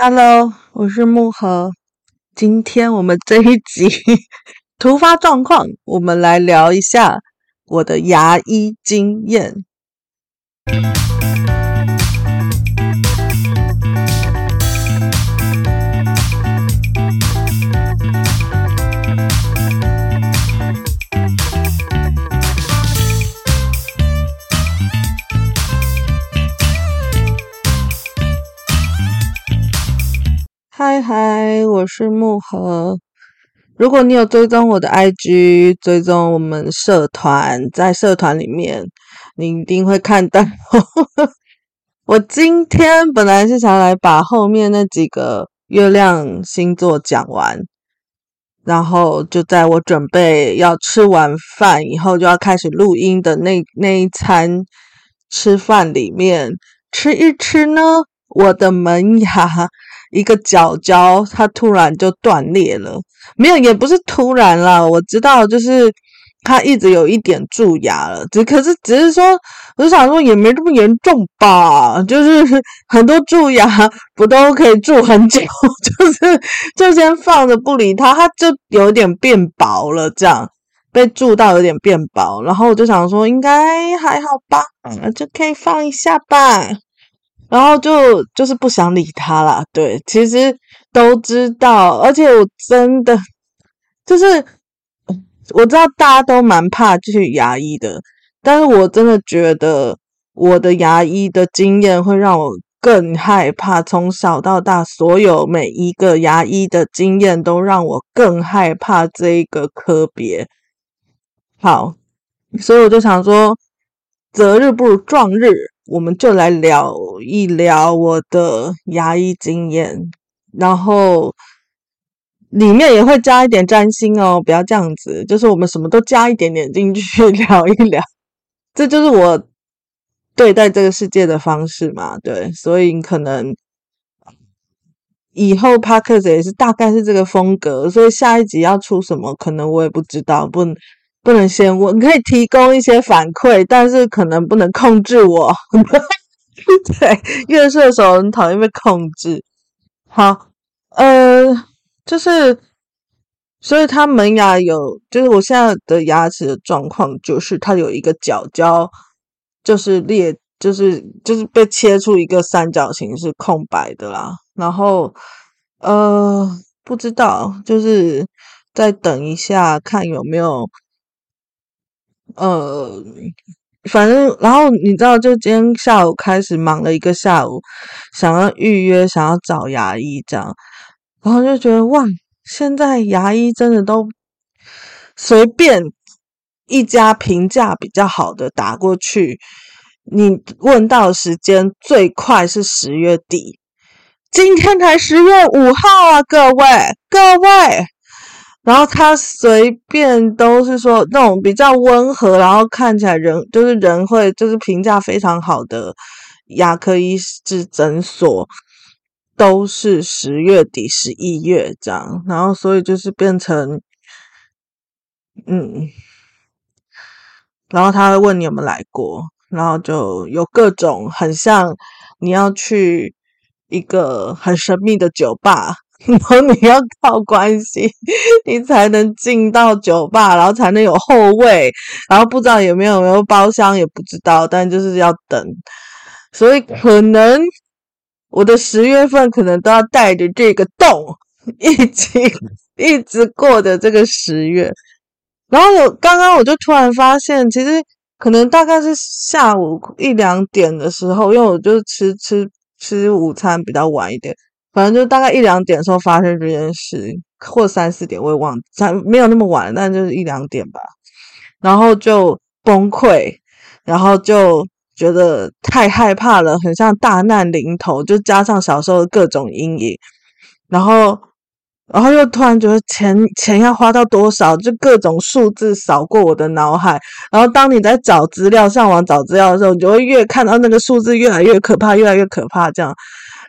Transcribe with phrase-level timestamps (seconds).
[0.00, 1.72] Hello，我是木盒。
[2.32, 3.88] 今天我们这一集
[4.78, 7.18] 突发状况，我们来聊一下
[7.66, 9.64] 我的牙医经验。
[30.80, 33.00] 嗨嗨，我是木禾。
[33.76, 38.84] 如果你有追踪我的 IG，追踪我们社团，在社团里面，
[39.34, 40.40] 你一定会看到。
[42.06, 47.58] 我今天本来是想来把后面那几个月亮星座讲完，
[48.64, 54.62] 然后就在我准备要吃完饭以后，就要开始录音的那那一餐
[55.28, 56.52] 吃饭里面
[56.92, 57.82] 吃一吃呢，
[58.28, 59.68] 我的门牙。
[60.10, 62.98] 一个角胶，它突然就断裂了，
[63.36, 65.92] 没有，也不是突然啦，我知道，就是
[66.44, 69.24] 它一直有一点蛀牙了，只可是只是说，
[69.76, 73.66] 我就想说也没这么严重吧，就是很多蛀牙
[74.14, 75.40] 不都可以蛀很久，
[75.98, 76.40] 就是
[76.76, 80.48] 就先放着不理它，它就有点变薄了，这样
[80.92, 86.62] 被蛀到有点变薄，然后我就想说应该还好吧，嗯，就可以放一下吧。
[87.48, 90.54] 然后就就是不想理他啦，对，其实
[90.92, 93.18] 都知道，而且我真的
[94.04, 94.24] 就是
[95.54, 98.00] 我知道大家都蛮怕去牙医的，
[98.42, 99.96] 但是我真的觉得
[100.34, 110.46] 我的牙医的经验会让我更害怕，从小到大所有每一个牙医的经验都让我更害怕这一个科别。
[111.60, 111.94] 好，
[112.60, 113.56] 所以我就想说，
[114.32, 115.50] 择日不如撞日。
[115.88, 116.94] 我们就来聊
[117.24, 119.98] 一聊我的牙医经验，
[120.52, 121.34] 然后
[122.50, 128.02] 里面也会加一点占星哦，不要这样子，就是我们什么都加一点点进去 聊一聊，
[128.74, 129.42] 这就是我
[130.36, 133.56] 对待这个世界的方式嘛，对，所以可能
[135.32, 140.66] 以后 Podcast 也是大概是这个风格，所以下一集要出什么，可能我也不知道，不。
[141.28, 145.54] 不能先问，可以提供一些反馈，但是可能不能控制我。
[146.98, 149.44] 对，月射手很讨厌被控制。
[150.08, 150.46] 好，
[150.96, 151.44] 呃，
[152.06, 152.58] 就是，
[153.60, 158.90] 所以他门牙有，就是我现在的牙齿的状况，就是它有一个角胶，
[159.62, 164.32] 就是裂，就是就是被切出一个三角形，是空白的啦。
[164.54, 165.12] 然后，
[165.80, 166.50] 呃，
[166.82, 168.26] 不知道，就是
[168.72, 170.66] 再等一下，看有没有。
[172.36, 173.02] 呃，
[173.90, 177.60] 反正然后你知道，就今天下午开始忙了一个下午，
[178.14, 180.54] 想要预约，想要找牙医这样，
[181.22, 182.04] 然后就觉得哇，
[182.44, 184.08] 现在牙医真的都
[185.16, 185.82] 随便
[186.66, 189.38] 一家评价比较好的打过去，
[190.04, 193.58] 你问到时间最快是十月底，
[194.30, 196.64] 今天才十月五号啊，各位
[197.08, 197.86] 各位。
[198.68, 205.94] 然后他随便都是说那种比较温和，然后看起来人就是人会就是评价非常好的
[206.48, 208.46] 牙科医治诊所，
[209.38, 212.22] 都是十月底十一月这样。
[212.28, 213.80] 然后所以就是变成，
[215.46, 215.88] 嗯，
[217.70, 221.74] 然后他会问你有没有来过，然后就有各种很像
[222.20, 223.14] 你要去
[223.68, 225.76] 一个很神秘的酒吧。
[226.06, 227.90] 然后你要靠关系，
[228.46, 231.72] 你才能进到酒吧，然后才能有后位，
[232.08, 235.44] 然后不知道有没有有没有包厢也不知道，但就是要等，
[236.32, 237.40] 所以可能
[238.30, 241.04] 我的十月份可能都要带着这个洞
[241.58, 242.20] 一起
[242.76, 244.70] 一直过的这个十月。
[245.50, 247.82] 然后有刚刚我就突然发现，其实
[248.18, 252.48] 可能大概是下午一两点的时候，因为我就吃吃
[252.78, 254.34] 吃午餐比较晚一点。
[254.78, 257.12] 反正就大概一两点的时候发生这件事，
[257.44, 260.78] 或三四点我也忘，三没有那么晚，但就是一两点吧。
[261.60, 263.34] 然后就崩溃，
[263.84, 264.64] 然后就
[264.94, 269.98] 觉得太害怕了，很像大难临头，就加上小时候的各种阴影，
[270.68, 271.18] 然后，
[271.92, 277.00] 然后又突然觉得钱钱要花到多少，就各种数字扫过我的脑海。
[277.32, 282.94] 然后当你在找资料、上网找资料的时候，你就会越看到那个数字越来越可怕，越来越可怕，这样。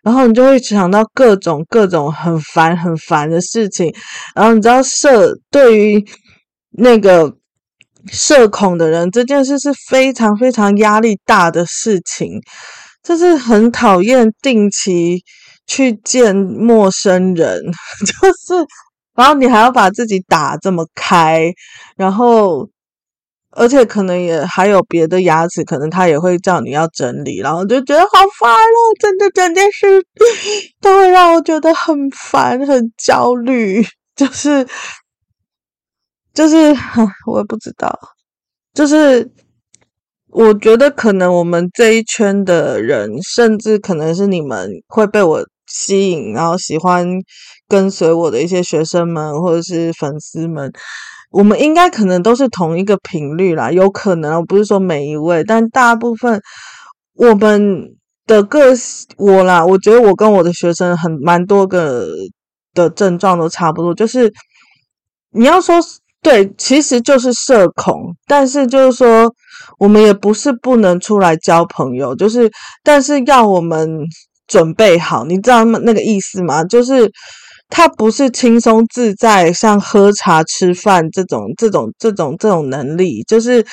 [0.03, 3.93] 然后你就会想到各种各种很烦很烦的事情，
[4.35, 6.05] 然后你知道社对于
[6.71, 7.33] 那个
[8.11, 12.39] 社恐的人，这件事是非常非常压力大的事情，
[13.03, 15.23] 就是很讨厌定期
[15.67, 17.61] 去见陌生人，
[18.05, 18.65] 就是，
[19.15, 21.51] 然后你还要把自己打这么开，
[21.95, 22.69] 然后。
[23.51, 28.09] 而且可能也还有别的牙齿，可能他也会叫你要整理，然后就觉得好
[28.39, 28.79] 烦哦！
[28.99, 30.05] 真的整件事
[30.79, 33.83] 都会让我觉得很烦、很焦虑，
[34.15, 34.67] 就是
[36.33, 36.55] 就是，
[37.25, 37.91] 我也不知道，
[38.73, 39.29] 就是
[40.27, 47.07] 我觉得可能我们这一圈的人，甚至可能是你们会被我吸引，然后喜欢
[47.67, 50.71] 跟随我的一些学生们或者是粉丝们。
[51.31, 56.41] 我们应该可能都是同一个频率啦，有可能，不是说每一位，但大部分
[57.13, 57.85] 我们
[58.25, 58.73] 的个
[59.17, 62.07] 我啦，我觉得我跟我的学生很蛮多个
[62.73, 64.33] 的症状都差不多，就是
[65.31, 65.75] 你要说
[66.23, 69.31] 对，其实就是社恐，但是就是说
[69.77, 72.51] 我们也不是不能出来交朋友，就是
[72.83, 73.99] 但是要我们
[74.47, 76.63] 准备好，你知道那个意思吗？
[76.63, 77.11] 就是。
[77.69, 83.65] 他不是轻松自在，像喝茶吃饭这种、这种、这种、这种能力，就是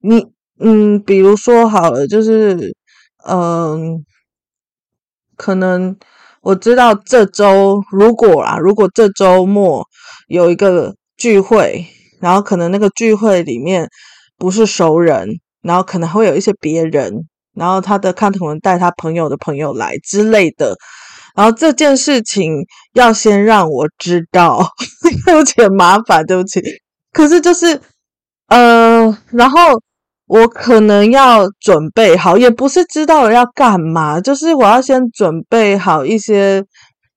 [0.00, 0.24] 你，
[0.60, 2.74] 嗯，比如说好了，就是，
[3.28, 4.04] 嗯、
[5.36, 5.96] 可能
[6.42, 9.84] 我知道这周如果啊，如果这周末
[10.28, 11.84] 有一个聚会，
[12.20, 13.88] 然后可能那个聚会里面
[14.38, 15.28] 不是熟人，
[15.62, 20.76] 然后可能会有一些别人，然后他的看可能带他朋友的朋友来之类的。
[21.34, 22.52] 然后这件事情
[22.94, 24.66] 要先让我知道，
[25.28, 26.60] 有点麻烦，对不起。
[27.12, 27.80] 可是就是，
[28.48, 29.58] 呃，然后
[30.26, 36.64] 我可能要准备好，也不是知道了要干嘛，就是我要先准备好一些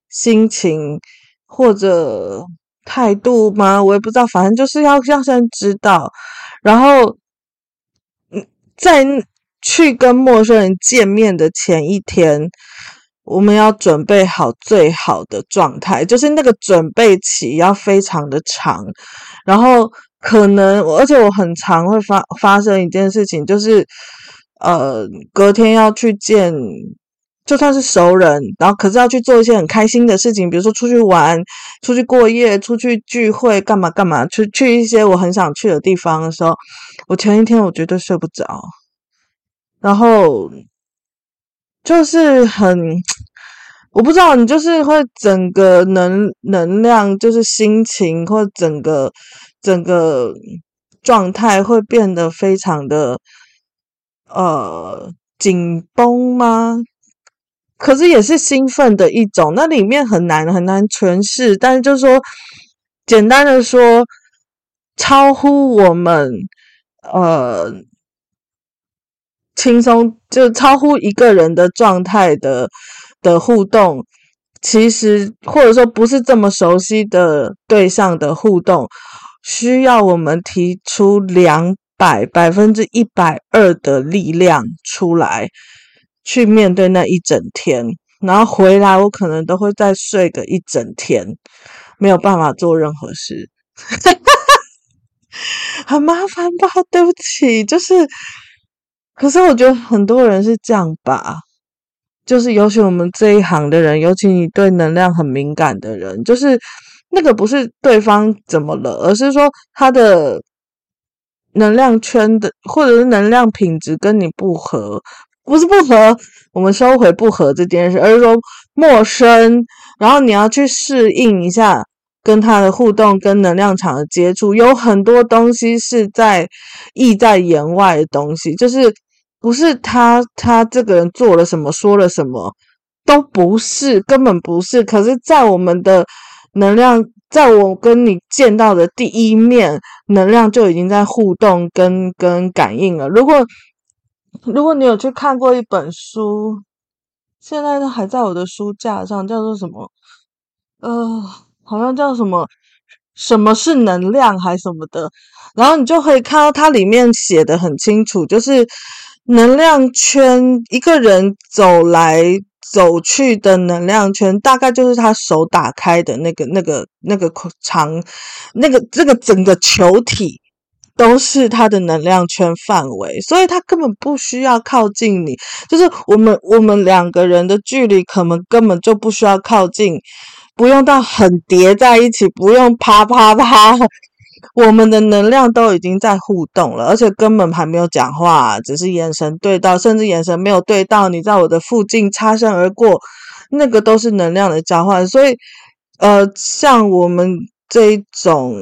[0.09, 0.99] 心情
[1.45, 2.43] 或者
[2.85, 3.83] 态度吗？
[3.83, 6.11] 我也不知道，反正就是要要先知道，
[6.61, 7.17] 然后，
[8.31, 8.45] 嗯，
[8.77, 9.05] 在
[9.61, 12.49] 去跟陌生人见面的前一天。
[13.25, 18.85] 我们要准备好最好的状态，就是那个准备期要非常的长，
[19.45, 19.89] 然后
[20.21, 23.83] 可能，而且我很常会发发生一件事情，就是
[24.59, 26.53] 呃，隔天要去见，
[27.45, 31.37] 就算是熟人，然后可是要去做一些很开心的事情，比如说出去玩、
[31.81, 36.53] 出去过夜、出去聚会，干嘛干嘛，去去一些我很想去的地方的时候，
[37.07, 38.61] 我前一天我绝对睡不着，
[39.81, 40.51] 然后。
[41.85, 42.75] 就是很，
[43.93, 49.11] 我不知道，你就是会整个能能量，就是心情或整个
[49.61, 50.33] 整个
[51.03, 53.19] 状态会变得非常的
[54.27, 56.75] 呃紧绷吗？
[57.77, 62.19] 可是也是兴奋的一种，那里面很难很难诠释，但是就是说，
[63.05, 64.03] 简单的说，
[64.97, 66.31] 超乎我们
[67.13, 67.71] 呃。
[69.55, 72.67] 轻松就超乎一个人的状态的
[73.21, 74.05] 的互动，
[74.61, 78.87] 其实或者说不是这么熟悉的对象的互动，
[79.43, 85.47] 需要我们提出两百百分之一百二的力量出来，
[86.25, 87.85] 去面对那一整天，
[88.19, 91.25] 然后回来我可能都会再睡个一整天，
[91.97, 93.49] 没有办法做任何事，
[95.87, 96.67] 很麻烦吧？
[96.91, 98.07] 对不起，就是。
[99.15, 101.37] 可是我觉得很多人是这样吧，
[102.25, 106.59] 就是尤其我们这一行的人，尤其你对能量很敏感的人，就是
[107.11, 110.41] 那个不是对方怎么了，而是说他的
[111.53, 115.01] 能量圈的或者是能量品质跟你不合，
[115.43, 116.17] 不是不合，
[116.51, 118.35] 我们收回不合这件事，而是说
[118.73, 119.63] 陌生，
[119.97, 121.83] 然后你要去适应一下。
[122.25, 126.47] 跟他的互动，跟能量场的接触，有很多东西是在
[126.95, 128.91] 意在言外的东西，就是
[129.45, 132.51] 不是他他这个人做了什么，说了什么，
[133.05, 134.83] 都不是，根本不是。
[134.83, 136.03] 可是，在我们的
[136.53, 143.07] 能量，在我跟你见到的第一面，能量就已经在互动跟跟感应了。
[143.07, 143.45] 如果
[144.45, 146.63] 如果你有去看过一本书，
[147.39, 149.91] 现在都还在我的书架上，叫做什么？
[150.79, 151.21] 呃。
[151.67, 152.47] 好像叫什么，
[153.13, 155.11] 什么是能量还什么的，
[155.55, 158.67] 然后你就可以看到它里面写的很清楚，就是
[159.25, 162.23] 能量圈，一个人走来
[162.71, 168.03] 走去的能量圈，大概就是他手打开的那个、那个、那个长，
[168.53, 170.39] 那个这个整个球体
[170.95, 175.35] 都是他的能量圈范围，所以他根本不需要靠近你，
[175.69, 179.99] 就是我们我们两个人的距离，可能根本就不需要靠近。
[180.57, 183.77] 不用到很叠在一起，不用啪啪啪，
[184.53, 192.99] 我们的能量都已经在互动了，而且根本还没有讲话，只是眼神对到，甚至眼神没有对到，你在我的附近擦身而过，
[193.51, 195.07] 那个都是能量的交换。
[195.07, 195.35] 所以，
[195.99, 197.37] 呃，像我们
[197.69, 198.55] 这种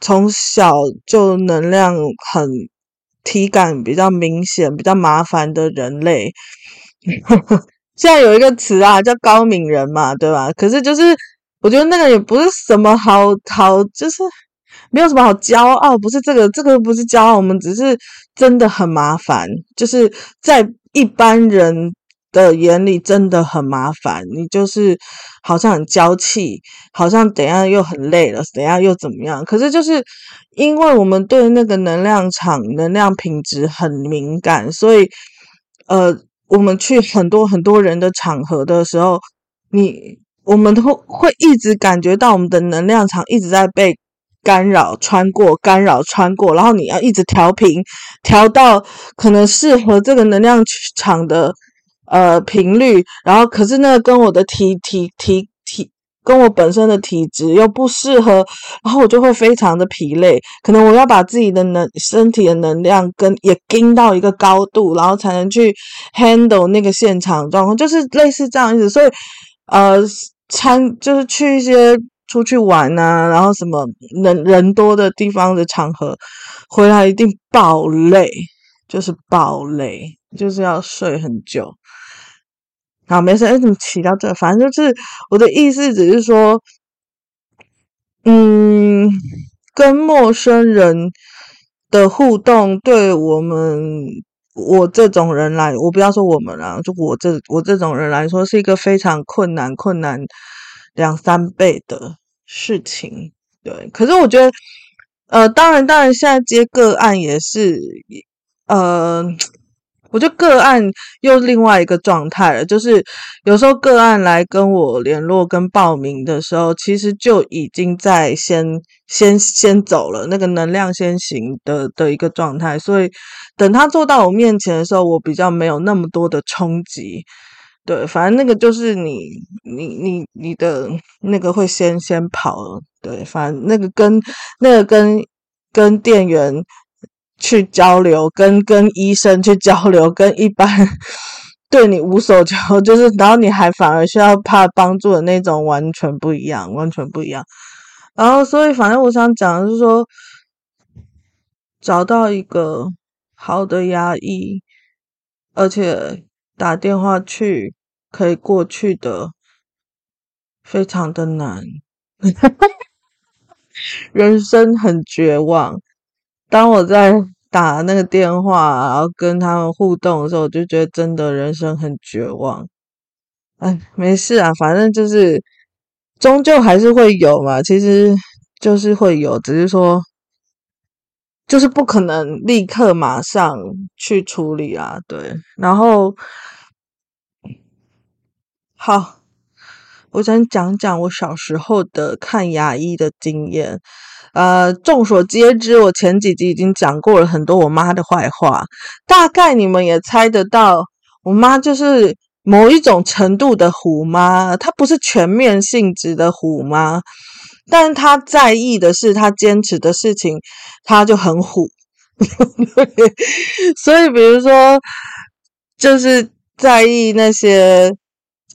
[0.00, 0.72] 从小
[1.06, 1.94] 就能量
[2.32, 2.48] 很
[3.24, 6.32] 体感比较明显、比较麻烦的人类，
[7.96, 10.50] 现在有一个词啊，叫高敏人嘛，对吧？
[10.52, 11.02] 可是就是。
[11.62, 14.22] 我觉得那个也不是什么好好，就是
[14.90, 17.96] 没有什么好骄傲，不是这个，这个不是骄傲，我们只是
[18.34, 21.92] 真的很麻烦，就是在一般人
[22.32, 24.22] 的眼里真的很麻烦。
[24.34, 24.98] 你就是
[25.42, 26.60] 好像很娇气，
[26.92, 29.44] 好像等下又很累了，等下又怎么样？
[29.44, 30.02] 可是就是
[30.56, 35.08] 因为我们对那个能量场、能量品质很敏感，所以
[35.86, 36.16] 呃，
[36.48, 39.18] 我们去很多很多人的场合的时候，
[39.70, 40.18] 你。
[40.42, 43.96] 我们都会一直感觉到我们的能量场一直在被
[44.42, 47.82] 干扰、穿过、干扰、穿过，然后你要一直调频，
[48.22, 48.84] 调到
[49.16, 50.62] 可能适合这个能量
[50.96, 51.52] 场的
[52.06, 55.90] 呃频率，然后可是那跟我的体体体体
[56.24, 58.46] 跟我本身的体质又不适合，
[58.84, 60.40] 然后我就会非常的疲累。
[60.62, 65.74] 可能我要把自己的能身体的能量跟也跟到一个高度，然后才能去
[66.16, 68.88] handle 那个现场状况，就是类似这样子。
[68.88, 69.10] 所以
[69.66, 70.02] 呃。
[70.52, 71.96] 参就是去一些
[72.30, 73.84] 出去玩啊，然后什么
[74.22, 76.16] 人人多的地方的场合，
[76.68, 78.30] 回来一定爆累，
[78.88, 81.74] 就是爆累，就是要睡很久。
[83.08, 84.32] 好，没事，哎，怎么提到这？
[84.34, 84.94] 反正就是
[85.30, 86.62] 我的意思，只是说，
[88.24, 89.10] 嗯，
[89.74, 91.10] 跟陌生人
[91.90, 94.06] 的互动，对我们。
[94.52, 100.20] 我这种人来，我不要说我们了，就我这我这种人来说，是一个非常困难、困难
[100.92, 102.16] 两三倍的
[102.52, 103.30] 事情。
[103.62, 104.50] 对，可是我觉得，
[105.28, 107.78] 呃，当然，当然，现在接个案也是，
[108.66, 109.24] 呃。
[110.12, 110.82] 我觉得个案
[111.20, 113.00] 又另外一个状态了，就是
[113.44, 118.66] 有时候个案来跟我联络跟报名的时候，其实就已经在先
[119.06, 123.08] 先先走了，那个能量先行的的一个状态，所以
[123.56, 127.24] 等他坐到我面前的时候，我比较没有那么多的冲击。
[127.84, 129.18] 对，反正那个就是你
[129.64, 130.88] 你你你的
[131.20, 134.20] 那个会先先跑了，对，反正那个跟
[134.60, 135.24] 那个跟
[135.72, 136.64] 跟店员。
[137.42, 140.68] 去交流，跟跟医生去交流，跟一般
[141.70, 147.42] 对你无所求，就是然后你还反而需要怕帮助的那种，完全不一样，完全不一样。
[148.14, 150.06] 然后，所以反正我想讲的是说，
[151.80, 152.88] 找到一个
[153.34, 154.62] 好的牙医，
[155.54, 156.22] 而且
[156.60, 157.74] 打电话去
[158.10, 159.30] 可以过去的，
[160.62, 161.64] 非常的难，
[164.12, 165.80] 人生很绝望。
[166.50, 167.14] 当我在
[167.48, 172.68] 打那个电话，然后跟他们互动的时候，我就觉得真的人生很绝望。
[173.56, 175.42] 哎，没事啊，反正就是
[176.18, 178.14] 终究还是会有嘛，其实
[178.60, 179.98] 就是会有，只是说
[181.46, 183.50] 就是不可能立刻马上
[183.96, 184.98] 去处理啊。
[185.08, 186.14] 对，然后
[188.82, 189.16] 好，
[190.10, 193.78] 我想讲讲我小时候的看牙医的经验。
[194.32, 198.64] 呃，众所皆知，我前几集已经讲过了很多我妈的坏话，
[199.06, 200.82] 大概你们也猜得到，
[201.22, 207.02] 我妈就是某一种程度的虎妈，她不是全面性质的虎妈，
[207.70, 210.38] 但她在意的是她坚持的事情，
[210.84, 211.68] 她就很虎。
[213.76, 214.80] 所以，比如说，
[215.76, 217.92] 就是在意那些。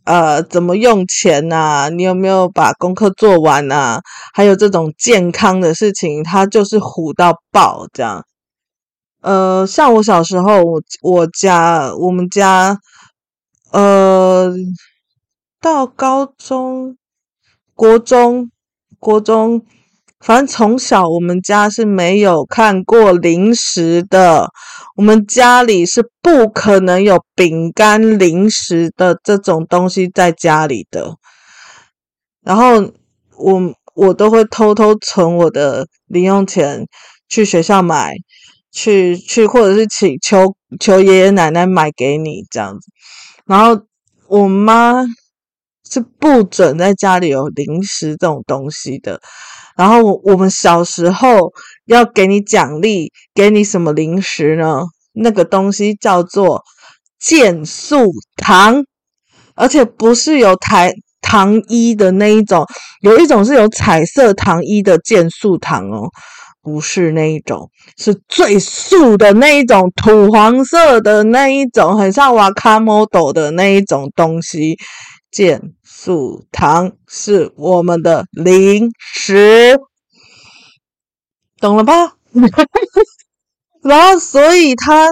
[0.05, 1.89] 呃，怎么用钱呐？
[1.95, 3.99] 你有没有把功课做完呐？
[4.33, 8.23] 还有这种健康的事情，他就是虎到爆这样。
[9.21, 12.77] 呃，像我小时候，我我家我们家，
[13.71, 14.53] 呃，
[15.61, 16.97] 到高中、
[17.75, 18.51] 国中、
[18.99, 19.65] 国中。
[20.25, 24.49] 反正从小我们家是没有看过零食的，
[24.95, 31.15] 我们家里是不可能有饼干、零食的这种东西在家里的。
[32.43, 32.91] 然后
[33.37, 36.87] 我我都会偷偷存我的零用钱
[37.29, 38.15] 去学校买，
[38.71, 42.87] 去去或者是请求求爷爷奶奶买给你这样子。
[43.45, 43.79] 然后
[44.27, 45.05] 我妈
[45.87, 49.21] 是不准在家里有零食这种东西的。
[49.77, 51.51] 然后我我们小时候
[51.85, 54.83] 要给你奖励，给你什么零食呢？
[55.13, 56.63] 那个东西叫做
[57.19, 58.83] 健素糖，
[59.55, 62.65] 而且不是有台糖衣的那一种，
[63.01, 66.09] 有一种是有彩色糖衣的健素糖哦，
[66.61, 74.77] 不是那一种，是最素的那一种，土黄色的那一种，很像瓦卡莫豆的那一种东西。
[75.31, 75.59] 健
[76.05, 79.75] 素糖是我们的零食，
[81.59, 82.13] 懂了吧？
[83.81, 85.09] 然后，所以他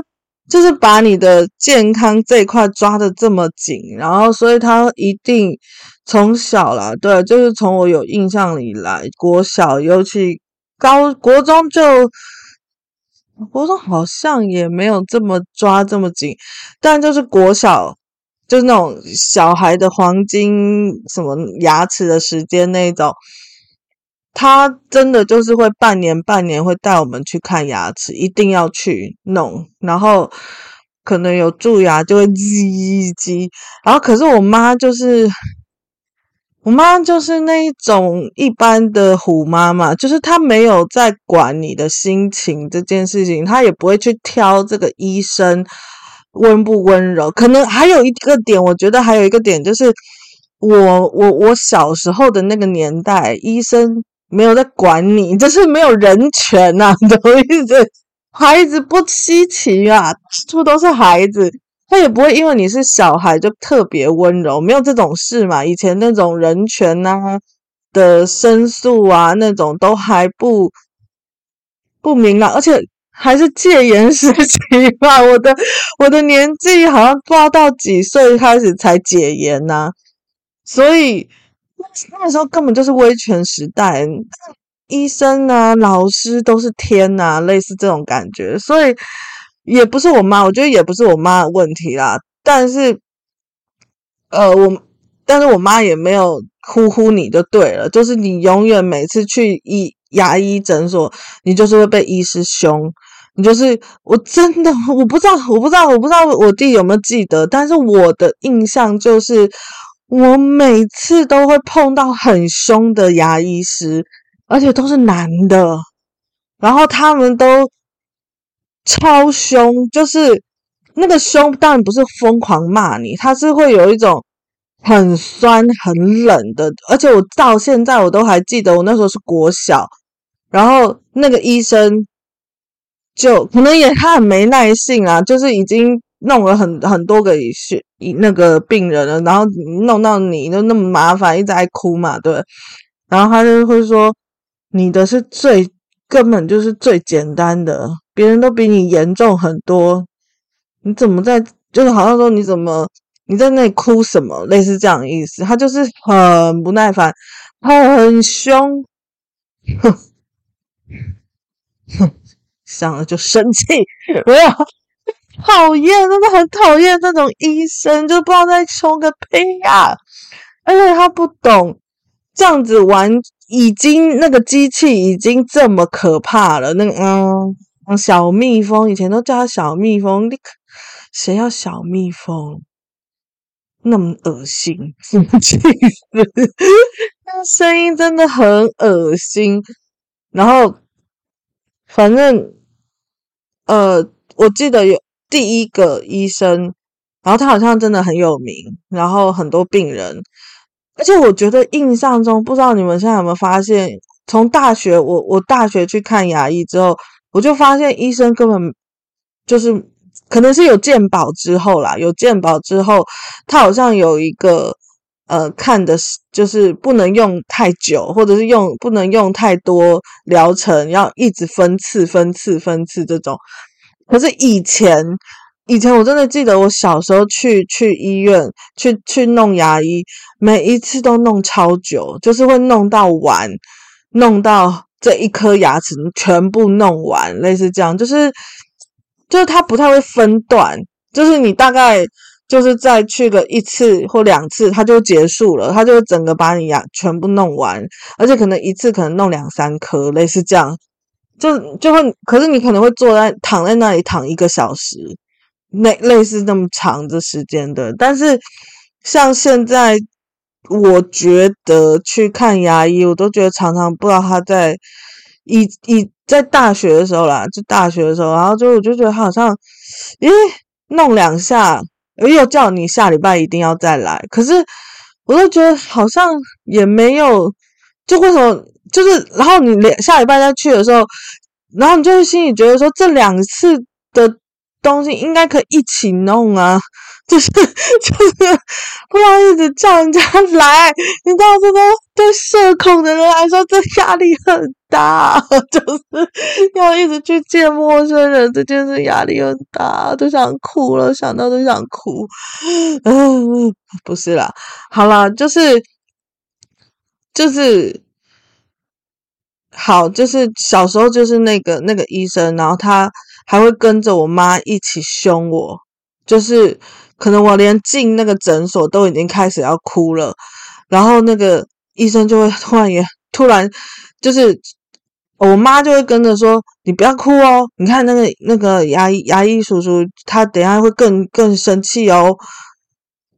[0.48, 5.58] 就是把你的健康这一块抓的这么紧，然后，所以他一定
[6.06, 10.40] 从小啦，对，就是从我有印象以来，国小尤其
[10.78, 11.82] 高国中就，
[13.52, 16.36] 国中好像也没有这么抓这么紧，
[16.80, 17.98] 但就是国小，
[18.48, 23.12] 就是那种小孩的黄金什么牙齿的时间那种。
[24.36, 30.32] 他真的就是会半年半年会带我们去看牙齿，一定要去弄，然后
[31.04, 33.48] 可能有蛀牙就会叽叽叽，
[33.86, 35.30] 然后可是我妈就是
[36.64, 45.64] 我妈就是那一种一般的虎妈妈，就是她没有在管你的心情这件事情，她也不会去挑这个医生
[46.34, 47.32] 温不温柔。
[47.32, 49.92] 可能还有一个点，我觉得还有一个点就是
[50.60, 54.04] 我我我小时候的那个年代，医生。
[54.36, 57.88] 没有在管你，就是没有人权呐、啊，懂意思？
[58.32, 60.12] 孩子不稀奇啊，
[60.48, 61.52] 处都是孩子，
[61.88, 65.64] 他也不会因为你是小孩就特别温柔，没有这种事嘛。
[65.64, 67.40] 以前那种人权啊
[67.92, 70.72] 的申诉啊，那种都还不
[72.02, 72.82] 不明朗，而且
[73.14, 74.60] 还是戒严时期
[75.00, 75.22] 吧。
[75.22, 75.56] 我的
[76.00, 79.90] 我的年纪好像不知道到几岁开始才解严呐、
[80.66, 81.30] 所以。
[82.12, 84.08] 那时候根本就是威权时代，
[84.88, 88.96] 医生啊、老师都是天呐、类似这种感觉，所以
[89.64, 92.18] 也不是我妈，我觉得也不是我妈的问题啦。
[92.42, 92.98] 但是，
[94.30, 94.82] 呃，我，
[95.26, 101.12] 但是我妈也没有呼呼你就对了，就是你永远每次去医牙医诊所，
[101.44, 102.92] 你就是会被医师凶，
[103.36, 109.50] 你就是我真的我不知道，我不知道，我不知道我弟有没有记得，但是我的印象就是。
[110.10, 114.06] 我每次都会碰到很凶的牙医师，
[114.46, 115.76] 而且都是男的，
[116.60, 117.68] 然后他们都
[118.86, 120.44] 超凶，就是
[120.94, 124.24] 那个凶当然不是疯狂骂你，他是会有一种
[124.84, 129.88] 很酸很冷的，而且我到现在我都还记得，我那时候是国小，
[130.54, 132.06] 然后那个医生
[133.14, 136.00] 就可能也他很没耐性啊，就是已经。
[136.26, 137.84] 弄了很很多个是
[138.18, 139.44] 那个病人了，然后
[139.86, 142.42] 弄到你都那么麻烦，一直在哭嘛，对。
[143.10, 144.16] 然后他就会说，
[144.72, 145.70] 你的是最
[146.08, 150.06] 根本就是最简单的，别人都比你严重很多，
[150.84, 152.88] 你怎么在就是好像说你怎么
[153.26, 155.44] 你在那里哭什么，类似这样的意思。
[155.44, 157.14] 他就是很不耐烦，
[157.60, 158.82] 他很凶，
[159.82, 159.94] 哼
[160.90, 162.16] 哼哼，
[162.66, 163.66] 想了就生气，
[164.26, 164.50] 没有。
[165.44, 169.96] 讨厌，真的很讨厌这种医生，就不知道在凶个屁呀！
[170.64, 171.80] 而且他不懂
[172.36, 173.12] 这样子玩，
[173.48, 176.76] 已经那个机器已经这么可怕了。
[176.76, 180.38] 那个嗯，小蜜蜂以前都叫它小蜜蜂，你
[181.12, 182.62] 谁要小蜜蜂？
[183.84, 185.68] 那么恶心，生气死！
[187.26, 188.46] 那声音真的很
[188.78, 189.62] 恶心。
[190.34, 190.76] 然后，
[191.88, 192.54] 反正
[193.66, 195.02] 呃，我记得有。
[195.30, 196.76] 第一个医生，
[197.24, 200.22] 然后他好像真的很有名，然后很多病人，
[200.96, 203.90] 而且我觉得印象中，不知道你们现在有没有发现，
[204.28, 206.96] 从大学我我大学去看牙医之后，
[207.32, 208.76] 我就发现医生根本
[209.48, 209.74] 就是
[210.30, 213.04] 可能是有鉴宝之后啦，有鉴宝之后，
[213.48, 214.78] 他好像有一个
[215.28, 223.38] 呃看的是就是不能用太久，或者是用不能用太多疗程，要一直分次分次分次这种。
[224.06, 225.04] 可是以前，
[225.68, 228.44] 以前我真的记得我小时候去去医院
[228.76, 230.04] 去去弄牙医，
[230.40, 233.50] 每一次都弄超久，就是会弄到完，
[234.12, 238.32] 弄到这一颗牙齿全部弄完，类似这样，就是
[239.30, 240.78] 就是他不太会分段，
[241.14, 242.04] 就是你大概
[242.48, 247.84] 就是再去个一次或两次，他就结束了，他就整个把你牙全部弄完，
[248.18, 250.78] 而且可能一次可能弄两三颗，类似这样。
[251.40, 254.98] 就就会，可是你可能会坐在躺在那里躺一个小时，
[255.72, 257.92] 类类似那么长的时间的。
[257.98, 258.40] 但是
[259.04, 259.98] 像现在，
[260.70, 264.78] 我觉得去看牙医，我都觉得常常不知道他在
[265.44, 269.50] 以以在大学的时候啦，就大学的时候，然后就我就觉得他好像，
[270.20, 270.30] 咦，
[270.90, 271.82] 弄两下，
[272.16, 274.24] 又叫你下礼拜一定要再来。
[274.30, 274.66] 可是
[275.26, 276.34] 我都觉得好像
[276.66, 277.54] 也没有，
[278.06, 278.64] 就为什么？
[278.92, 281.04] 就是，然后你连下礼拜再去的时候，
[281.76, 283.78] 然后你就会心里觉得说，这两次
[284.12, 284.38] 的
[284.82, 286.80] 东西应该可以一起弄啊，
[287.28, 288.60] 就是就是
[289.10, 290.20] 不要一直叫人家
[290.54, 290.92] 来，
[291.26, 291.80] 你知道这个
[292.14, 295.40] 对社恐的人来说，这压力很大，
[295.72, 296.30] 就是
[296.76, 302.28] 要一直去见陌生人，这件事压力很大，都想哭了，想到都想哭。
[303.04, 304.54] 嗯，不是啦，
[304.92, 305.82] 好啦，就是
[307.34, 308.02] 就是。
[309.76, 313.10] 好，就是小时候就是那个那个医生，然后他
[313.48, 315.76] 还会跟着我妈一起凶我，
[316.28, 316.80] 就是
[317.24, 320.34] 可能我连进那个诊所都已经开始要哭了，
[320.90, 323.70] 然后那个医生就会突然也突然
[324.20, 324.60] 就是
[325.38, 332.36] 我妈就会跟着说：“你不要哭哦，你看那个那个牙医牙医叔叔他等下会更更生气哦。”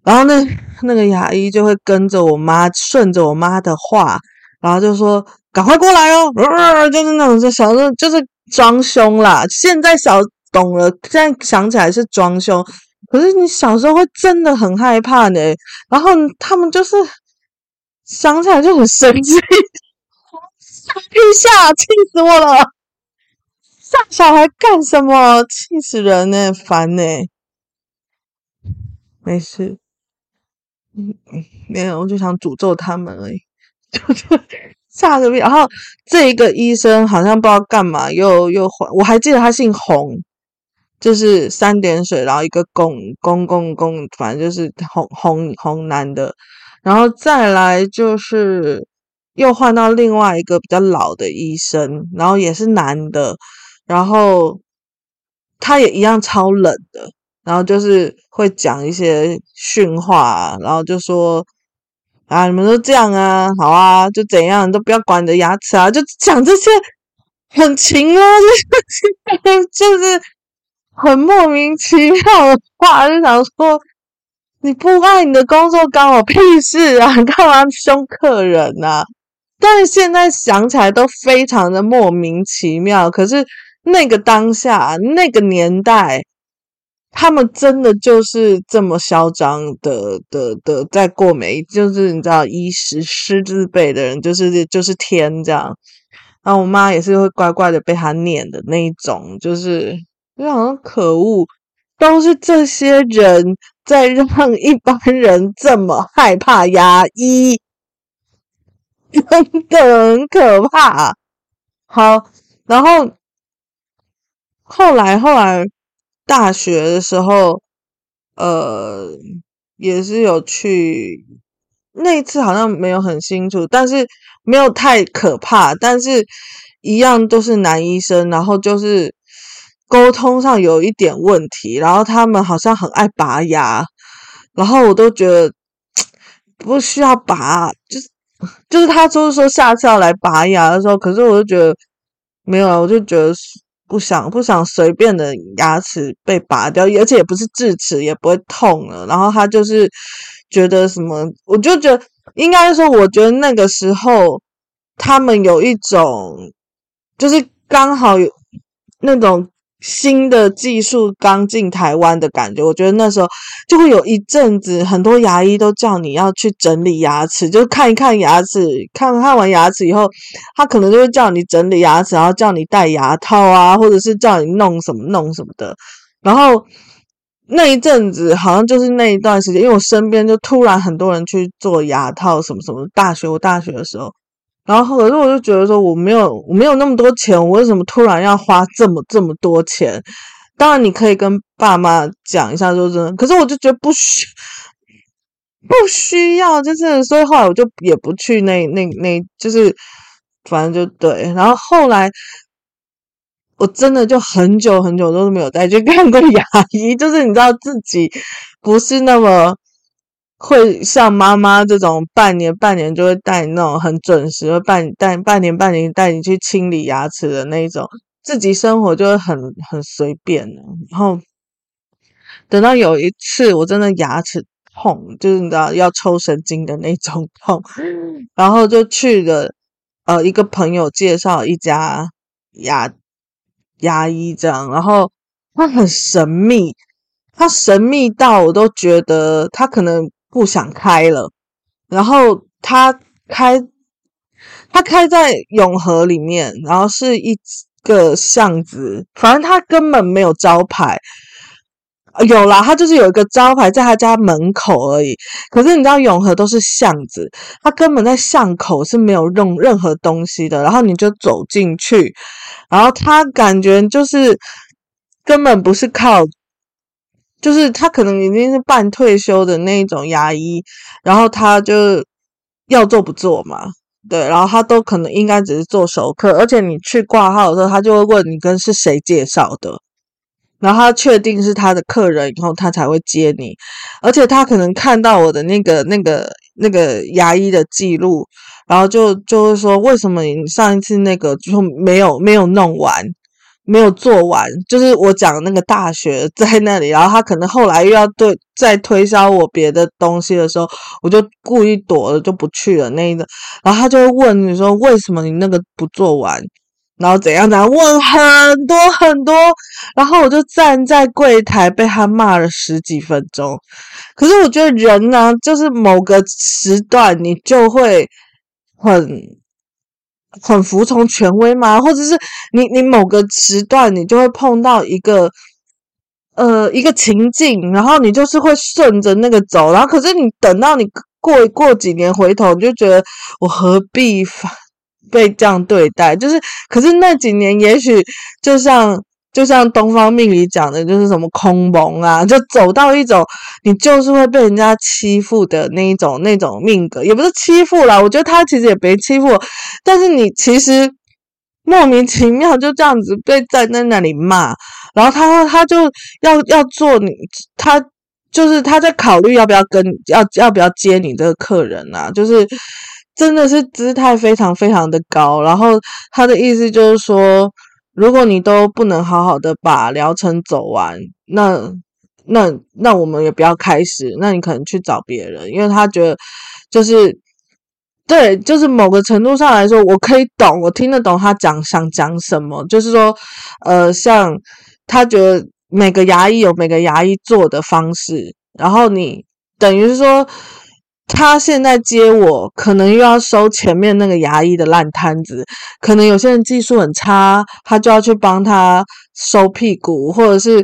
[0.03, 0.43] 然后那
[0.81, 4.17] 那个牙医就会跟着我妈顺着我妈的话，
[4.59, 5.23] 然后就说。
[5.55, 6.29] 赶快过来哦！
[6.35, 8.17] 呃，就是那种，就小时候就是
[8.51, 9.45] 装凶啦。
[9.49, 10.19] 现在小
[10.51, 12.61] 懂了，现在想起来是装凶。
[13.09, 15.39] 可是你小时候会真的很害怕呢。
[15.89, 16.95] 然后他们就是
[18.03, 19.33] 想起来就很生气，
[20.59, 22.57] 吓一吓，气死我了！
[23.79, 25.43] 吓小孩干什么？
[25.43, 27.03] 气死人呢，烦呢。
[29.23, 29.77] 没事，
[30.95, 33.39] 嗯嗯，没有，我就想诅咒他们而已，
[33.91, 34.25] 就是。
[34.87, 35.39] 吓个屁！
[35.39, 35.67] 然后
[36.05, 38.89] 这一个医生好像不知道干嘛，又又换。
[38.91, 40.17] 我还记得他姓洪，
[41.05, 46.33] 就是三点水，然后一个公公公公，反正就是红红红男的。
[46.81, 48.87] 然后再来就是
[49.35, 53.35] 又换到另外一个比较老的医生，然后也是男的，
[53.85, 54.59] 然后
[55.59, 57.11] 他也一样超冷的，
[57.43, 61.45] 然后就是会讲一些训话，然后就说。
[62.27, 62.47] 啊！
[62.47, 63.47] 你们都这样啊？
[63.59, 65.91] 好啊，就怎样都不要管你的牙齿啊！
[65.91, 66.71] 就讲这些
[67.49, 68.23] 很勤啊，
[69.39, 70.19] 就是 就是
[70.95, 73.79] 很莫名其妙的话，就想说
[74.61, 77.15] 你不爱你的工作关我屁事啊！
[77.15, 79.03] 你 干嘛凶客人啊？
[79.59, 83.11] 但是现在想起来都非常的莫名其妙。
[83.11, 83.45] 可是
[83.83, 86.21] 那个当下，那个年代。
[87.17, 95.77] 他们真的就是这么嚣张的的的，在过每，就是你知道，医师师字辈的人，就是就是天这样。
[96.43, 99.95] 然后我妈也是会乖乖的被他念的那一种，就是
[100.37, 101.45] 就好像可恶，
[101.97, 107.59] 都是这些人在让一般人这么害怕牙医，
[109.11, 109.23] 真
[109.69, 111.13] 的很可怕。
[111.85, 112.29] 好，
[112.65, 113.11] 然后
[114.63, 115.65] 后来后来。
[116.27, 117.61] 大学的时候，
[118.35, 119.11] 呃，
[119.75, 121.23] 也是有去，
[121.91, 124.07] 那一次好像没有很清楚，但是
[124.41, 126.25] 没有太可怕，但是
[126.81, 129.13] 一样都是男医生，然后就是
[129.87, 133.83] 沟通上有一点问题，然后他们好像很爱拔牙，
[134.53, 135.51] 然后我都觉得
[136.57, 138.09] 不需要拔，就是
[138.69, 141.75] 就是他就是说下次要来拔牙的时候，可是我就觉得
[142.43, 143.33] 没有了，我就觉得。
[143.87, 149.05] 不想不想随便的牙齿被拔掉，而且也不是智齿，也不会痛了。
[149.05, 149.87] 然后他就是
[150.49, 154.41] 觉得什么，我就觉得应该说，我觉得那个时候
[154.97, 156.35] 他们有一种，
[157.19, 158.27] 就是刚好有
[159.01, 159.47] 那种。
[159.87, 163.27] 新的技术刚进台湾的感觉，我觉得那时候
[163.67, 170.09] 就会有一阵子，很多牙医都叫你要去整理牙齿，就看一看牙齿，看看完牙齿以后，
[170.55, 175.75] 他可能就会叫你整理牙齿，然后叫你戴牙套啊，或者是叫你弄什么弄什么的。
[176.23, 176.65] 然后
[177.47, 182.87] 那一阵子好像就是那一段时间，因为我身边就突然很多人去做牙套什么什么。
[182.95, 184.11] 大学我大学的时候。
[184.65, 190.01] 然后，可是我就觉得说，我没有，我没有那么多钱，我为什么突然要花这么这么多钱？
[190.57, 193.13] 当然，你可以跟爸妈讲一下，说真的。
[193.13, 194.25] 可是，我就觉得不需
[195.67, 199.75] 不需要，就是所以后来我就也不去那那那，就是
[200.49, 201.31] 反正就对。
[201.35, 202.09] 然后后来
[203.57, 208.11] 我真的就很久很久都是没有再去看过牙医，就是你知道自己
[208.61, 209.55] 不是那么。
[210.47, 217.83] 会像妈妈这种半年半年就会带你那种很准时，会半带半年半年带你去清理牙齿的那一种，
[218.21, 219.35] 自己生活就会很
[219.71, 220.61] 很随便的。
[220.91, 221.19] 然后
[222.47, 227.63] 等到有一次我真的牙齿痛，就是你知道要抽神经的那种痛，
[228.35, 229.51] 然后就去了
[230.05, 232.07] 呃一个朋友介绍一家
[232.51, 232.93] 牙
[233.79, 235.11] 牙医这样，然后
[235.55, 236.75] 他很神秘，
[237.33, 240.07] 他神秘到我都觉得他可能。
[240.35, 241.31] 不想开了，
[241.87, 243.57] 然后他开，
[244.69, 247.39] 他开在永和里面，然后是一
[247.83, 250.99] 个巷子，反正他根本没有招牌，
[252.27, 255.15] 有啦，他就是有一个招牌在他家门口而已。
[255.51, 257.31] 可是你知道永和都是巷子，
[257.63, 260.61] 他根本在巷口是没有用任何东西的。
[260.63, 262.13] 然后你就走进去，
[262.69, 264.37] 然后他感觉就是
[265.23, 266.25] 根本不是靠，
[267.41, 270.63] 就是他可能已经是半退休的那种牙医，
[271.03, 272.03] 然后他就
[272.67, 273.59] 要做不做嘛，
[274.09, 279.79] 对，然后他都可能应该只是做熟客，而且你去挂号的时候，他就会问你跟是谁介绍的。
[280.57, 283.53] 然后他确定是他的客人以后，他才会接你。
[284.01, 288.25] 而且他可能看到我的那个、那个、那个牙医的记录，
[288.65, 293.03] 然后就就会说：为什么你上一次那个就没有没有弄完，
[293.65, 294.47] 没有做完？
[294.69, 300.67] 就是我讲那个大学在那里，然后他可能后来又要对再推销我别的东西的时候，
[301.01, 303.25] 我就故意躲了，就不去了那一个。
[303.63, 306.41] 然后他就会问你说：为什么你那个不做完？
[306.97, 309.35] 然后怎样怎样问很多很多，
[309.97, 313.57] 然后我就站在柜台被他骂了十几分钟。
[314.15, 318.07] 可是我觉得人呢、就是某个时段你就会
[318.77, 319.05] 很
[320.41, 322.17] 很服从权威吗，或者是
[322.53, 325.29] 你你某个时段你就会碰到一个
[326.35, 330.85] 呃一个情境，然后你就是会顺着那个走，然后可是你等到你
[331.19, 333.03] 过过几年回头，你就觉得
[333.39, 334.23] 我何必。
[335.11, 338.03] 被这样对待，就是，可是那几年，也许
[338.41, 338.99] 就像
[339.35, 343.21] 就像东方命理讲的，就是什么空蒙啊，就走到一种
[343.63, 349.27] 你就是会被人家欺负的那一种那种命格，也不是欺负啦，我觉得他其实也没欺负，
[349.83, 350.89] 但是你其实
[351.63, 354.53] 莫名其妙就这样子被站在那里骂，
[354.93, 355.83] 然后他他就
[356.21, 357.11] 要要做你，
[357.57, 357.83] 他
[358.31, 362.47] 就是他在考虑要不要跟要要不要接你这个客人啊，就是。
[363.17, 365.79] 真的是姿态非常非常的高，然后
[366.11, 367.49] 他的意思就是说，
[367.95, 371.73] 如果你都不能好好的把疗程走完，那
[372.25, 376.17] 那那我们也不要开始，那你可能去找别人，因为他觉得
[376.69, 377.17] 就是
[378.05, 383.15] 对，就是某个程度上来说，我可以懂，我听得懂他讲想讲什么，就是说，
[383.65, 384.35] 呃，像
[384.85, 389.23] 他觉得每个牙医有每个牙医做的方式，然后你
[389.57, 390.27] 等于是说。
[391.07, 395.45] 他现在接我，可能又要收前面那个牙医的烂摊子。
[395.79, 398.83] 可能有些人技术很差，他就要去帮他
[399.15, 400.63] 收屁股，或者是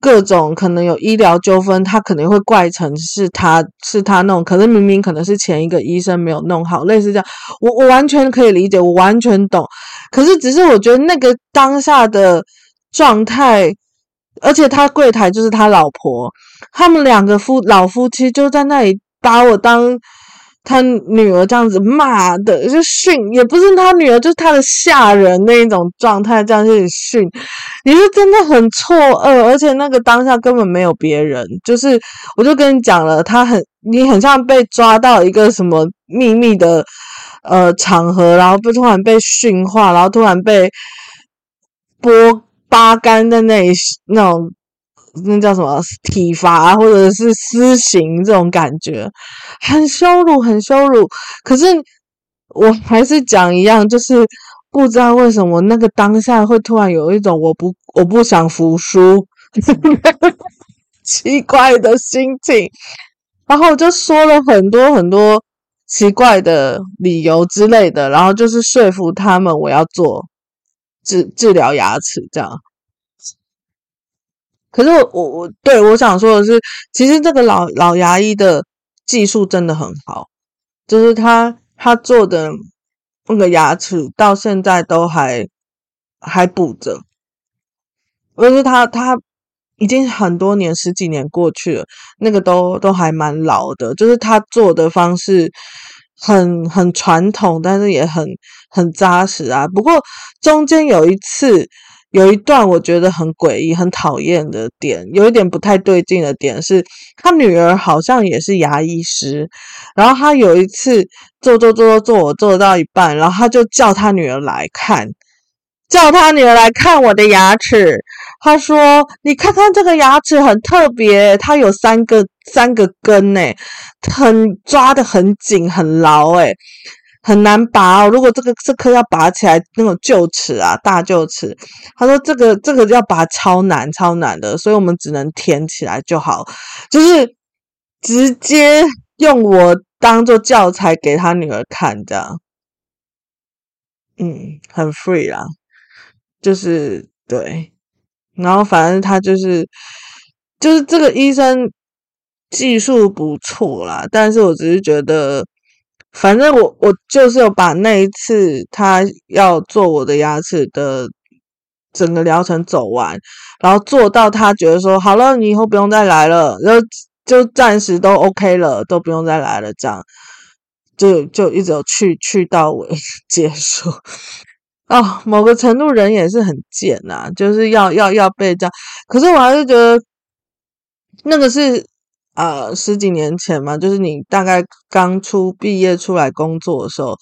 [0.00, 7.26] 各种可能有医疗纠纷，他可能会怪成是他是他弄，可是明明可能是前一个医生没有弄好，类似这样。
[7.60, 9.66] 我我完全可以理解，我完全懂。
[10.10, 12.42] 可是只是我觉得那个当下的
[12.90, 13.70] 状态，
[14.40, 16.30] 而且他柜台就是他老婆，
[16.72, 18.98] 他们两个夫老夫妻就在那里。
[19.24, 19.98] 把我当
[20.62, 27.22] 他女儿这样子骂的，就训，也不是他女儿，就是他的下人那一种状态，这样去训，
[27.86, 31.98] 你是真的很错愕，而且那个当下根本没有别人，就是
[32.36, 36.84] 我就跟你讲了，他很，你很像被抓到一个什么秘密的
[37.42, 40.70] 呃场合，然后不突然被训话，然后突然被
[42.02, 43.72] 剥扒干在那里
[44.06, 44.50] 那种。
[45.24, 49.08] 那叫什么体罚，或者是私刑这种感觉，
[49.60, 51.08] 很羞辱，很羞辱。
[51.44, 51.66] 可是
[52.48, 54.26] 我还是讲一样，就是
[54.70, 59.26] 不知道为什么那个当下会突然有一种我不我不想服输
[61.04, 62.68] 奇怪的心情，
[63.46, 65.44] 然后我就说了很多很多
[65.86, 70.26] 奇怪的理由之类的，然后就是说服他们我要做
[71.04, 72.50] 治治疗牙齿这样。
[74.74, 76.60] 可是我我我对我想说的是，
[76.92, 78.60] 其实这个老老牙医的
[79.06, 80.26] 技术真的很好，
[80.88, 82.50] 就是他他做的
[83.28, 85.46] 那个牙齿到现在都还
[86.20, 86.98] 还补着，
[88.34, 89.16] 而是他他
[89.78, 91.84] 已经很多年十几年过去了，
[92.18, 95.52] 那个都都还蛮老的，就是他做的方式
[96.20, 98.26] 很很传统，但是也很
[98.70, 99.68] 很扎实啊。
[99.68, 100.02] 不过
[100.40, 101.68] 中间有一次。
[102.14, 106.84] 有一段我觉得很诡异、很讨厌的点，有一点不太对劲的点是，
[107.16, 109.48] 他女儿好像也是牙医师，
[109.96, 111.04] 然后他有一次
[111.40, 115.08] 做做做做做，我做到一半，然后他就叫他女儿来看，
[115.88, 117.96] 叫他女儿来看我的牙齿。
[118.40, 123.56] 他说：“你看看这个牙齿很特别，它有三个三个根，诶，
[124.08, 126.54] 很抓得很紧、很牢，诶。”
[127.24, 131.56] 很难拔哦，如果这个这颗要拔起来，那种臼齿啊，大臼齿，
[131.96, 136.44] 他说这个这个要拔超难超难的，所以我们只能填起来就好，
[136.90, 137.34] 就是
[138.02, 138.84] 直接
[139.16, 142.38] 用我当做教材给他女儿看这样，
[144.18, 145.42] 嗯，很 free 啦，
[146.42, 147.72] 就是对，
[148.36, 149.66] 然后反正他就是。
[150.60, 151.70] 就是这个医生
[152.48, 155.44] 技术不错啦，但是我只是觉得，
[156.14, 161.06] 反正我我就是有把那一次他要做我的牙齿的
[161.92, 163.18] 整个疗程走完，
[163.60, 166.80] 然后做到他觉得说好了，你以后不用再来了，然后
[167.24, 170.02] 就暂时都 OK 了，都不用再来了，这样
[170.96, 172.88] 就就一直有去去到尾
[173.28, 173.90] 结束。
[174.86, 178.72] 哦，某个程度人也是很贱呐、啊，就是要要要被这样，
[179.08, 179.98] 可是我还是觉得
[181.24, 181.84] 那个是
[182.34, 187.16] 呃十几年前嘛，就是你大概刚出毕业出来工作的时候。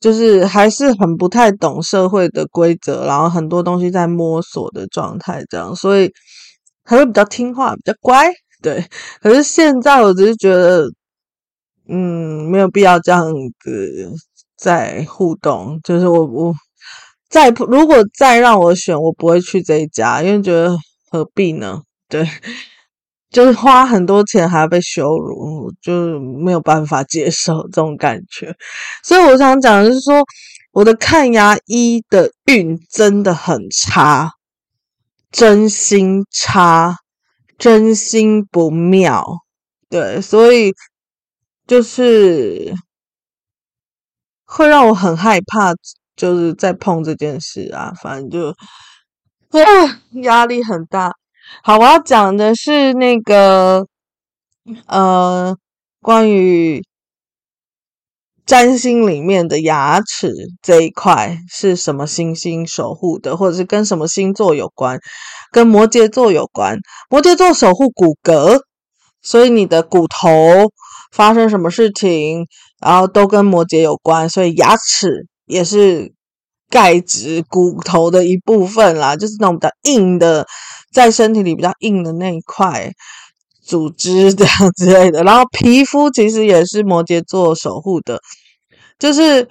[0.00, 6.10] 就是还是很不太懂社会的规则，然后很多东西在摸索的状态，这样，所以
[6.84, 8.82] 还会比较听话，比较乖，对。
[9.20, 10.86] 可是现在我只是觉得，
[11.86, 13.30] 嗯，没有必要这样
[13.62, 14.10] 子
[14.56, 15.78] 再互动。
[15.84, 16.54] 就是我我
[17.28, 20.74] 再如果再让我选，我不会去这一家，因为觉得
[21.10, 21.82] 何必呢？
[22.08, 22.26] 对。
[23.30, 28.54] 就是花很多钱还要被羞辱，就没有办法接受这种感觉。
[29.04, 30.24] 所以我想讲的是说，
[30.72, 34.32] 我的看牙医的运真的很差，
[35.30, 36.96] 真心差，
[37.56, 39.24] 真心不妙。
[39.88, 40.72] 对，所以
[41.68, 42.74] 就是
[44.44, 45.72] 会让我很害怕，
[46.16, 48.48] 就是在碰这件事啊，反正就
[49.50, 51.14] 啊压力很大。
[51.62, 53.86] 好，我要讲的是那个
[54.86, 55.56] 呃，
[56.00, 56.82] 关于
[58.46, 60.32] 占星里面的牙齿
[60.62, 64.98] 这一块是什么星星守护的，或者是跟什么星座有关？
[65.52, 66.78] 跟摩羯座有关。
[67.08, 68.60] 摩羯座守护骨骼，
[69.22, 70.28] 所以你的骨头
[71.12, 72.46] 发生什么事情，
[72.80, 76.12] 然后都跟摩羯有关，所以牙齿也是
[76.70, 80.46] 钙质骨头的一部分啦，就是那种比较硬的。
[80.92, 82.92] 在身体里比较硬的那一块
[83.62, 88.20] 组织这样之类的，然后皮肤其实也是摩羯座守护的，
[88.98, 89.48] 就是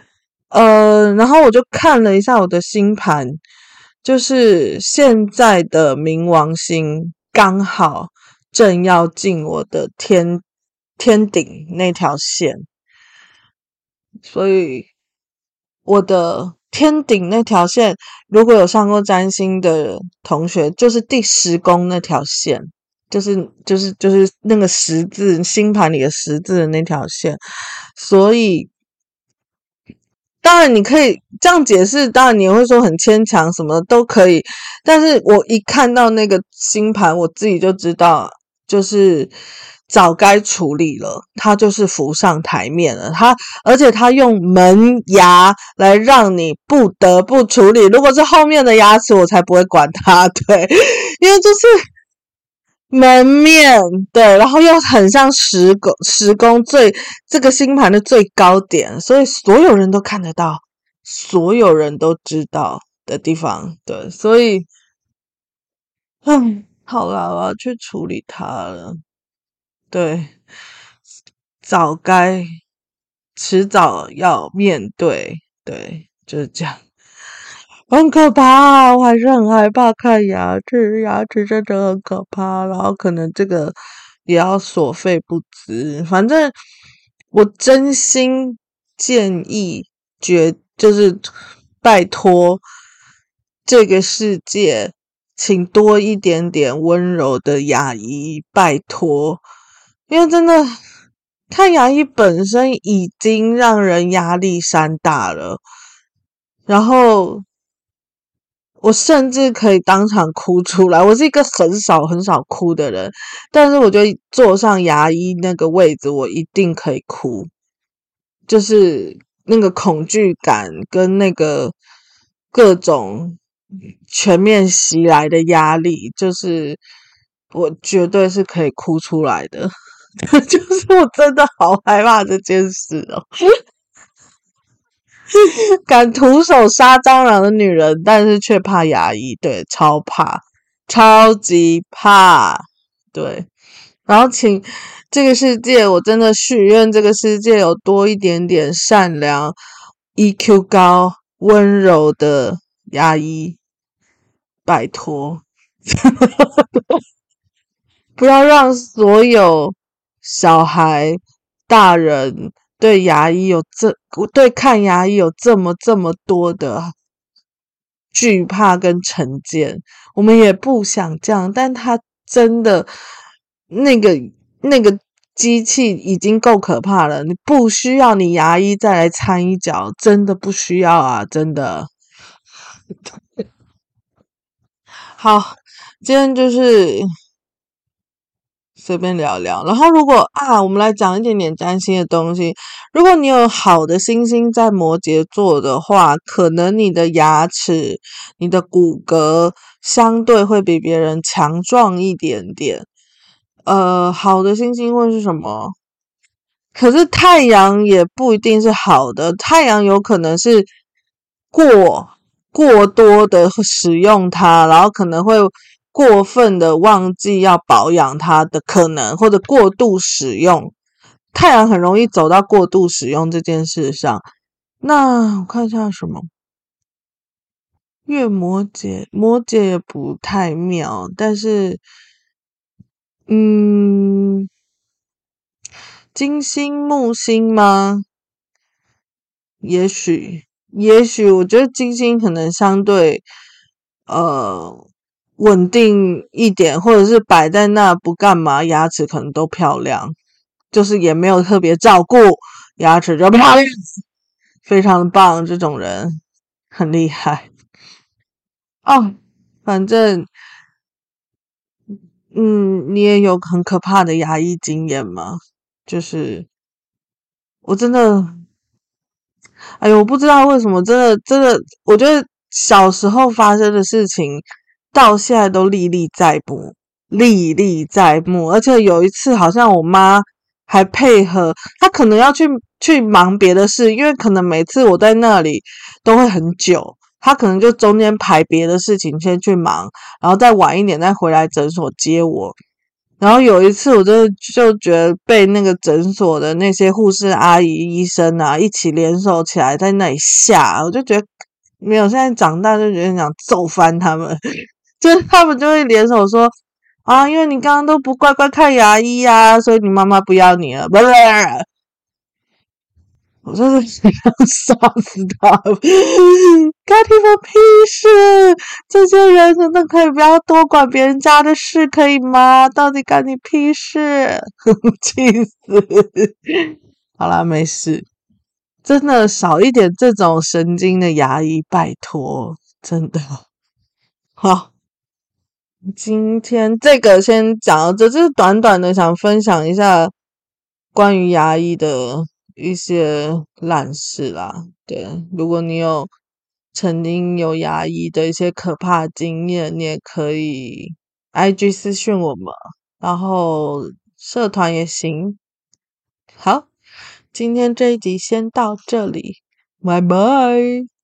[0.49, 3.25] 呃，然后我就看了一下我的星盘，
[4.03, 8.08] 就是现在的冥王星刚好
[8.51, 10.41] 正要进我的天
[10.97, 12.53] 天顶那条线，
[14.21, 14.88] 所以
[15.86, 16.59] 我的。
[16.71, 17.95] 天顶那条线，
[18.27, 22.62] 如果有上过占星的同学，就是第十宫那条线，
[23.10, 27.38] 就是就是就是那个十字星盘里的十字的那条线。
[27.95, 28.69] 所以，
[30.41, 34.43] 当然你可以这样解释，当然你会说很牵强，什么都可以。
[34.84, 38.29] 但是我一看到那个星盘，我自己就知道，
[38.67, 39.29] 就是。
[39.89, 43.10] 早该处理了，他就是浮上台面了。
[43.10, 47.82] 他而且他用门牙来让你不得不处理。
[47.88, 50.30] 如果是后面的牙齿，我才不会管他。
[50.30, 50.67] 对，
[51.19, 51.67] 因为就是
[52.88, 53.82] 门面
[54.13, 56.95] 对，然后又很像十宫十宫最
[57.28, 60.60] 这个星盘的最高点，所以所有人都看得到，
[61.04, 63.75] 所有人都知道的地方。
[63.86, 64.65] 对，所以，
[66.25, 68.93] 嗯，好了，我要去处理它了。
[69.89, 70.28] 对，
[71.62, 72.45] 早该，
[73.36, 76.78] 迟早要面对，对，就是这样，
[77.88, 83.73] 很可怕，我还是很害怕看牙齿，牙齿真的很可怕，然后可能这个
[84.25, 86.52] 也要所费不值，反正
[87.30, 88.60] 我真心
[88.95, 89.88] 建议，
[90.19, 91.19] 绝就是
[91.82, 92.60] 拜托
[93.65, 94.93] 这个世界，
[95.36, 99.39] 请多一点点温柔的牙医，拜托。
[100.10, 100.65] 因为真的
[101.50, 105.60] 看牙医本身已经让人压力山大了，
[106.66, 107.43] 然后
[108.82, 111.03] 我甚至可以当场哭出来。
[111.03, 113.12] 我是一个很少很少哭的人，
[113.51, 117.45] 但是我觉得坐上牙医那个位置，我一定可以哭，
[118.47, 121.72] 就是那个恐惧感跟那个
[122.51, 123.38] 各种
[124.07, 126.80] 全面袭来的压力，就是
[127.53, 129.70] 我绝对是可以哭出来的。
[130.49, 133.24] 就是我真的好害怕这件事哦，
[135.86, 140.41] 敢徒手杀蟑螂的女人，但是却怕牙医，对，超怕，
[140.88, 142.60] 超级怕，
[143.14, 143.45] 对。
[144.05, 144.64] 然后请
[145.12, 149.53] 这个世界，我真的许愿，这个世界有多一点点善良、
[150.16, 152.57] EQ 高、温柔的
[152.91, 153.57] 牙医，
[154.66, 155.43] 拜托，
[158.16, 159.72] 不要让所有。
[160.22, 161.15] 小孩、
[161.67, 163.93] 大人对牙医有这，
[164.34, 166.93] 对看牙医有这么这么多的
[168.11, 169.82] 惧怕跟成见，
[170.15, 172.86] 我们也不想这样，但他真的
[173.67, 174.17] 那个
[174.61, 174.97] 那个
[175.36, 181.88] 机器已经够可怕了，你不需要你牙医再来掺一脚，真的不需要啊，真的。
[185.15, 185.55] 好，
[186.03, 186.99] 今天就是。
[188.90, 192.56] 随便聊聊，然后如果啊，我们来讲一点点占星的东西。
[192.92, 198.00] 如果你有好的星星在摩羯座的话，可能你的牙齿、
[198.40, 199.52] 你的骨骼
[199.84, 202.82] 相对会比别人强壮一点点。
[203.64, 205.68] 呃，好的星星会是什么？
[206.74, 210.66] 可是太阳也不一定是好的，太阳有可能是
[211.52, 212.08] 过
[212.52, 215.36] 过多的使用它，然后可能会。
[216.00, 220.74] 过分的忘记要保养它的可能，或者过度使用，
[221.34, 224.22] 太阳很容易走到过度使用这件事上。
[224.78, 226.22] 那我看一下什么，
[228.06, 231.82] 月摩羯，摩羯也不太妙，但是，
[233.28, 234.47] 嗯，
[236.14, 238.00] 金星、木星吗？
[239.60, 243.22] 也许，也许，我觉得金星可能相对，
[244.06, 244.89] 呃。
[245.40, 250.14] 稳定一点，或者是摆在那不干嘛，牙齿可能都漂亮，
[250.70, 252.18] 就是也没有特别照顾，
[252.76, 253.66] 牙齿就漂亮，
[254.64, 256.20] 非常棒，这种人
[256.70, 257.52] 很厉害
[258.84, 259.16] 哦。
[259.64, 260.26] 反正，
[262.36, 265.38] 嗯，你也有很可怕的牙医经验吗？
[265.86, 266.48] 就是
[267.62, 268.36] 我真的，
[269.80, 274.42] 哎呦，我不知道为什么，真的，真的，我觉得小时候发生的事情。
[274.92, 276.74] 到现在都历历在目，
[277.08, 278.52] 历历在目。
[278.52, 280.20] 而且有一次，好像我妈
[280.66, 282.48] 还配合，她可能要去
[282.80, 285.62] 去忙别的事，因为可能每次我在那里
[286.04, 289.90] 都会很久，她可能就中间排别的事情先去忙，
[290.22, 292.54] 然后再晚一点再回来诊所接我。
[293.20, 301.28] 然后有一次，我就就觉得被那个诊所的那些护士阿姨、医生啊一起联手起来在那里吓，我就觉得
[301.80, 302.08] 没有。
[302.08, 304.38] 现在长大就觉得想揍翻他们。
[305.00, 306.50] 就他们就会联手说
[307.04, 310.88] 啊，因为你刚刚都不乖乖看牙医呀、啊，所以你妈妈不要你了。
[310.89, 311.06] 不是，
[313.41, 317.58] 我说是想杀死他干，你们屁
[317.89, 318.08] 事！
[318.88, 322.70] 这些人真的可以不要多管别人家的事，可以吗？
[322.70, 324.39] 到底干你屁事？
[325.02, 325.56] 气死！
[327.18, 328.06] 好啦，没事，
[328.84, 333.20] 真的少一点这种神经的牙医，拜托，真的
[334.36, 334.68] 好。
[335.95, 340.09] 今天这个先讲到这，就是短短的想分享一下
[340.91, 342.17] 关于牙医的
[342.55, 344.65] 一些烂事啦。
[344.86, 346.05] 对，如果你有
[346.73, 350.93] 曾经有牙医的一些可怕经验，你也可以
[351.32, 352.53] IG 私讯我们，
[352.99, 353.84] 然后
[354.17, 355.38] 社团也行。
[356.36, 356.67] 好，
[357.32, 359.38] 今天这一集先到这里，
[359.82, 360.99] 拜拜。